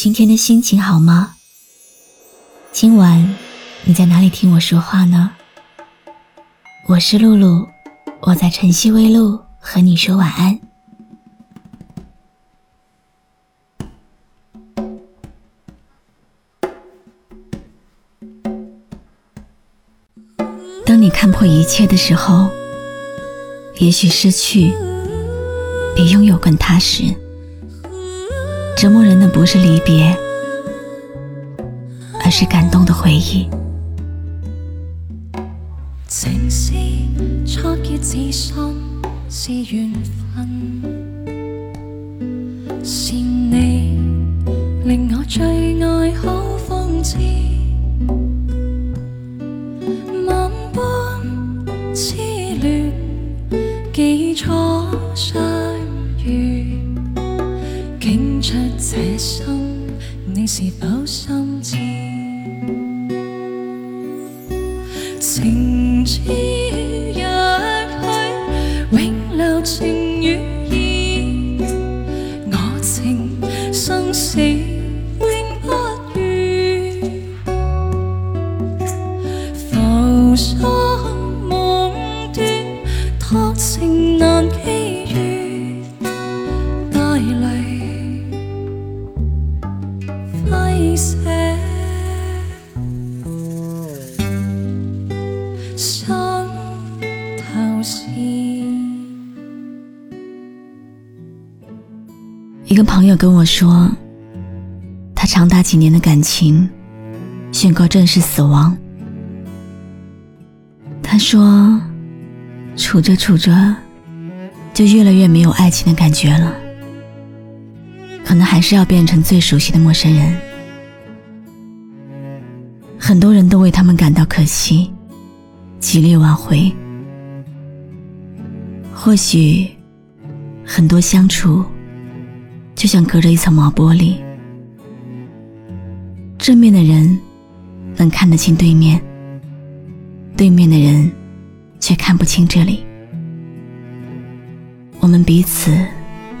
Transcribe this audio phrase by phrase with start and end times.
[0.00, 1.34] 今天的心情好吗？
[2.70, 3.34] 今晚
[3.82, 5.32] 你在哪里听我说话呢？
[6.86, 7.66] 我是露露，
[8.20, 10.60] 我在晨曦微露和你说晚安。
[20.86, 22.48] 当你看破一切的时候，
[23.80, 24.72] 也许失去
[25.96, 27.12] 比拥有更踏实。
[28.80, 30.16] 折磨人的不是离别，
[32.24, 33.48] 而是感动的回忆。
[36.06, 36.74] 情是
[37.44, 38.72] 错结自心
[39.28, 39.92] 是缘
[40.32, 40.46] 分，
[42.84, 43.98] 是你
[44.84, 47.16] 令我最爱好风姿，
[58.48, 59.44] 出这心，
[60.24, 61.47] 你是否心
[102.64, 103.88] 一个朋友跟我说，
[105.14, 106.68] 他长达几年的感情
[107.52, 108.76] 宣告正式死亡。
[111.00, 111.80] 他说，
[112.76, 113.76] 处着处着，
[114.74, 116.52] 就越来越没有爱情的感觉了。
[118.24, 120.36] 可能还是要变成最熟悉的陌生人。
[122.98, 124.90] 很多人都为他们感到可惜，
[125.78, 126.72] 极力挽回。
[128.94, 129.68] 或许，
[130.64, 131.64] 很多相处
[132.74, 134.14] 就像隔着一层毛玻璃，
[136.36, 137.18] 正面的人
[137.96, 139.00] 能看得清对面，
[140.36, 141.10] 对面的人
[141.78, 142.84] 却看不清这里。
[145.00, 145.72] 我们彼此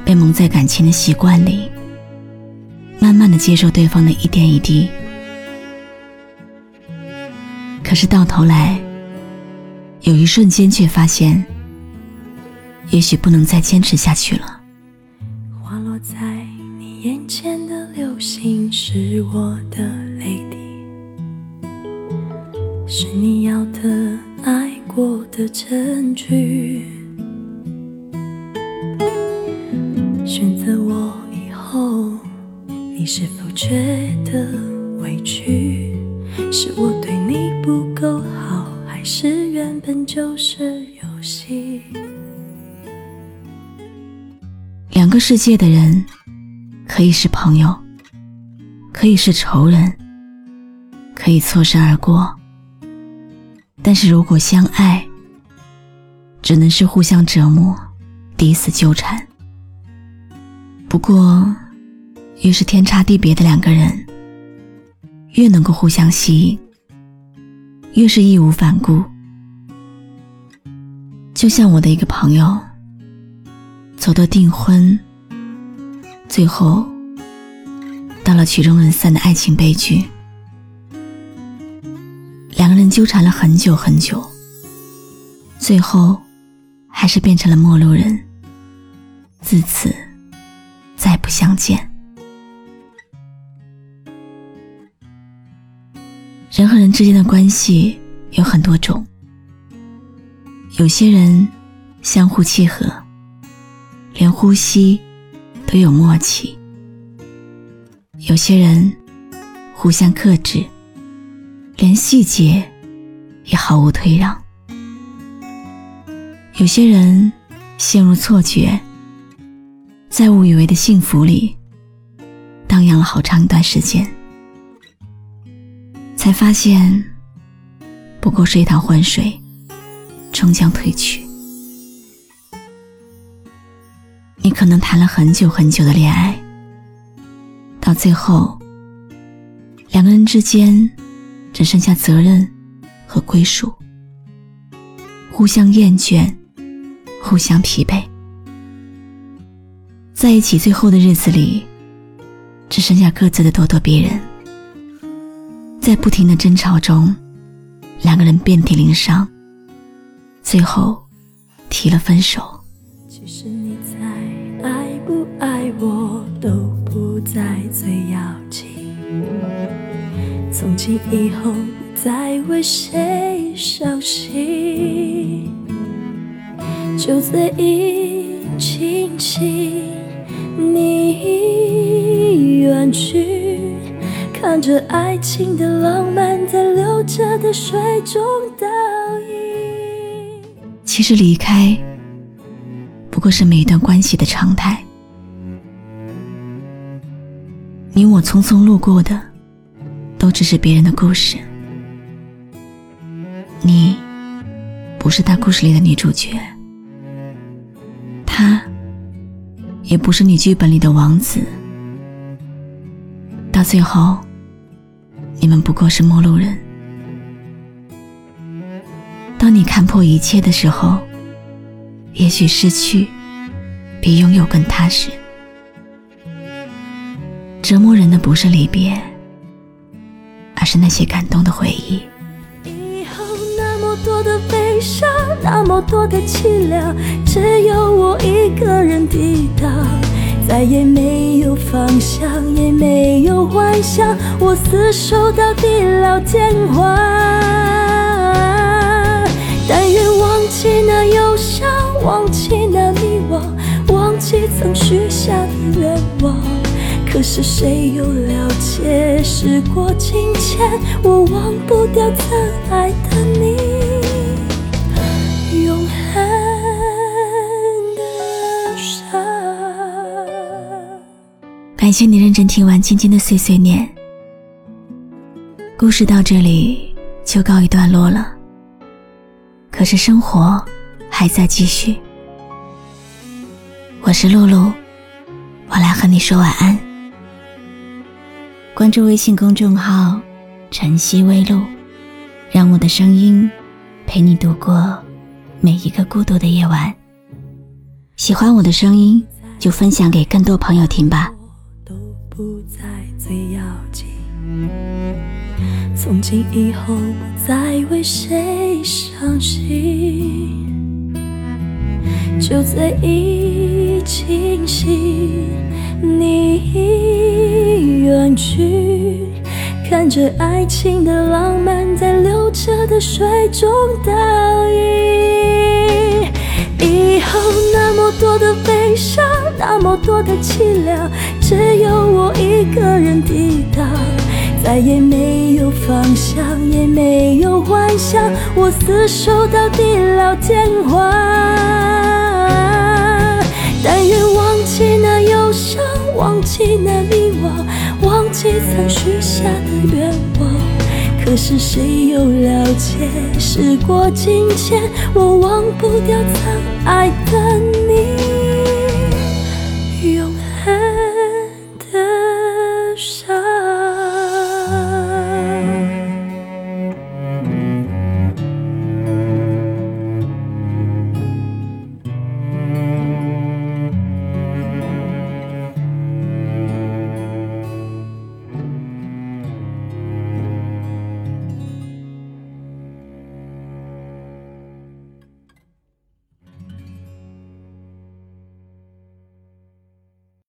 [0.04, 1.70] 被蒙在感情的习惯里。
[3.00, 4.88] 慢慢的接受对方的一点一滴，
[7.84, 8.76] 可是到头来，
[10.02, 11.44] 有一瞬间却发现，
[12.90, 14.60] 也许不能再坚持下去了。
[15.62, 16.16] 滑落在
[16.78, 19.84] 你眼前的流星是我的
[20.18, 20.56] 泪滴，
[22.86, 26.86] 是你要的爱过的证据，
[30.24, 32.12] 选择我以后。
[32.68, 34.48] 你是否觉得
[35.00, 35.94] 委屈？
[36.50, 38.57] 是我对你不够好，
[39.10, 41.80] 是原本就是游戏？
[44.90, 46.04] 两个世界的人，
[46.86, 47.74] 可以是朋友，
[48.92, 49.90] 可以是仇人，
[51.14, 52.38] 可以错身而过。
[53.82, 55.02] 但是如果相爱，
[56.42, 57.74] 只能是互相折磨，
[58.36, 59.26] 彼此纠缠。
[60.86, 61.50] 不过。
[62.42, 64.06] 越是天差地别的两个人，
[65.32, 66.58] 越能够互相吸引，
[67.98, 69.02] 越是义无反顾。
[71.34, 72.56] 就像我的一个朋友，
[73.96, 74.96] 走到订婚，
[76.28, 76.86] 最后
[78.22, 80.04] 到了曲终人散的爱情悲剧。
[82.50, 84.24] 两个人纠缠了很久很久，
[85.58, 86.16] 最后
[86.88, 88.16] 还是变成了陌路人，
[89.40, 89.92] 自此
[90.96, 91.87] 再不相见。
[96.58, 97.96] 人和人之间的关系
[98.32, 99.06] 有很多种，
[100.76, 101.46] 有些人
[102.02, 102.84] 相互契合，
[104.14, 104.98] 连呼吸
[105.68, 106.58] 都有默契；
[108.28, 108.92] 有些人
[109.72, 110.64] 互相克制，
[111.76, 112.68] 连细节
[113.44, 114.34] 也毫无退让；
[116.56, 117.32] 有些人
[117.76, 118.76] 陷入错觉，
[120.08, 121.56] 在误以为的幸福里
[122.66, 124.04] 荡漾了好长一段时间。
[126.18, 127.04] 才发现
[128.20, 129.40] 不过是一塘浑水，
[130.32, 131.24] 终将退去。
[134.42, 136.36] 你可能谈了很久很久的恋爱，
[137.80, 138.58] 到最后，
[139.92, 140.90] 两个人之间
[141.52, 142.46] 只剩下责任
[143.06, 143.72] 和归属，
[145.30, 146.34] 互相厌倦，
[147.22, 148.02] 互相疲惫。
[150.12, 151.64] 在一起最后的日子里，
[152.68, 154.20] 只剩下各自的咄咄逼人。
[155.88, 157.16] 在不停的争吵中，
[158.02, 159.26] 两个人遍体鳞伤，
[160.42, 161.02] 最后
[161.70, 162.42] 提了分手。
[163.08, 166.50] 其实你在爱不爱我都
[166.84, 168.20] 不再最要
[168.50, 168.68] 紧，
[170.52, 171.58] 从今以后不
[171.94, 175.50] 再为谁伤心，
[176.98, 179.84] 酒醉一清醒，
[180.58, 183.27] 你远去。
[184.40, 188.22] 看着爱情的浪漫在流着的水中
[188.56, 188.66] 倒
[189.18, 190.40] 影。
[190.84, 191.76] 其实离开
[193.10, 194.80] 不过是每一段关系的常态。
[197.92, 199.20] 你我匆匆路过的，
[200.16, 201.36] 都只是别人的故事。
[203.60, 203.96] 你
[205.00, 206.38] 不是他故事里的女主角，
[208.24, 208.62] 他
[209.82, 211.40] 也不是你剧本里的王子。
[213.50, 214.16] 到最后。
[215.40, 216.58] 你们不过是陌路人。
[219.38, 220.98] 当你看破一切的时候，
[222.12, 223.08] 也许失去
[224.00, 225.10] 比拥有更踏实。
[227.62, 229.00] 折磨人的不是离别，
[230.54, 232.02] 而是那些感动的回忆。
[234.04, 235.08] 多的悲伤，
[235.42, 236.96] 那么多的凄凉，
[237.26, 239.68] 只有我一个人抵挡。
[240.48, 246.96] 再也没有方向，也没有幻想，我厮守到地老天荒。
[249.68, 251.68] 但愿忘记那忧伤，
[252.02, 253.42] 忘记那迷惘，
[253.92, 256.34] 忘记曾许下的愿望。
[257.06, 260.66] 可是谁又了解，时过境迁，
[261.02, 262.36] 我忘不掉曾
[262.70, 263.87] 爱的你。
[271.88, 273.88] 感谢你认真听完今天的碎碎念，
[275.74, 276.94] 故事到这里
[277.24, 278.30] 就告一段落了。
[279.70, 280.62] 可是生活
[281.08, 281.96] 还在继续。
[284.02, 284.70] 我是露露，
[285.70, 286.78] 我来和你说晚安。
[288.74, 290.20] 关注微信公众号
[290.70, 291.58] “晨曦微露”，
[292.52, 293.50] 让我的声音
[294.06, 295.02] 陪你度过
[295.62, 296.94] 每一个孤独的夜晚。
[298.16, 299.26] 喜欢我的声音，
[299.58, 301.32] 就分享给更多朋友听吧。
[302.38, 302.84] 不再
[303.18, 304.06] 最要紧，
[305.96, 311.12] 从今以后不再为谁伤心。
[312.40, 315.48] 酒醉已清醒，
[316.00, 319.26] 你已远去，
[319.90, 323.68] 看着爱情的浪漫在流着的水中
[324.06, 324.12] 倒
[324.68, 326.30] 影。
[326.78, 327.40] 以后
[327.72, 329.24] 那么多的悲伤，
[329.58, 333.84] 那么多的凄凉，只有我一个人抵挡。
[334.62, 336.36] 再也没有方向，
[336.70, 338.22] 也没有幻想，
[338.54, 341.10] 我厮守到地老天荒。
[343.82, 345.82] 但愿忘记那忧伤，
[346.16, 347.64] 忘记那迷惘，
[348.06, 350.10] 忘记曾许下的愿
[350.40, 350.50] 望。
[351.24, 354.82] 可是谁又了解，时过境迁，
[355.14, 356.52] 我忘不掉曾
[356.84, 357.87] 爱的你。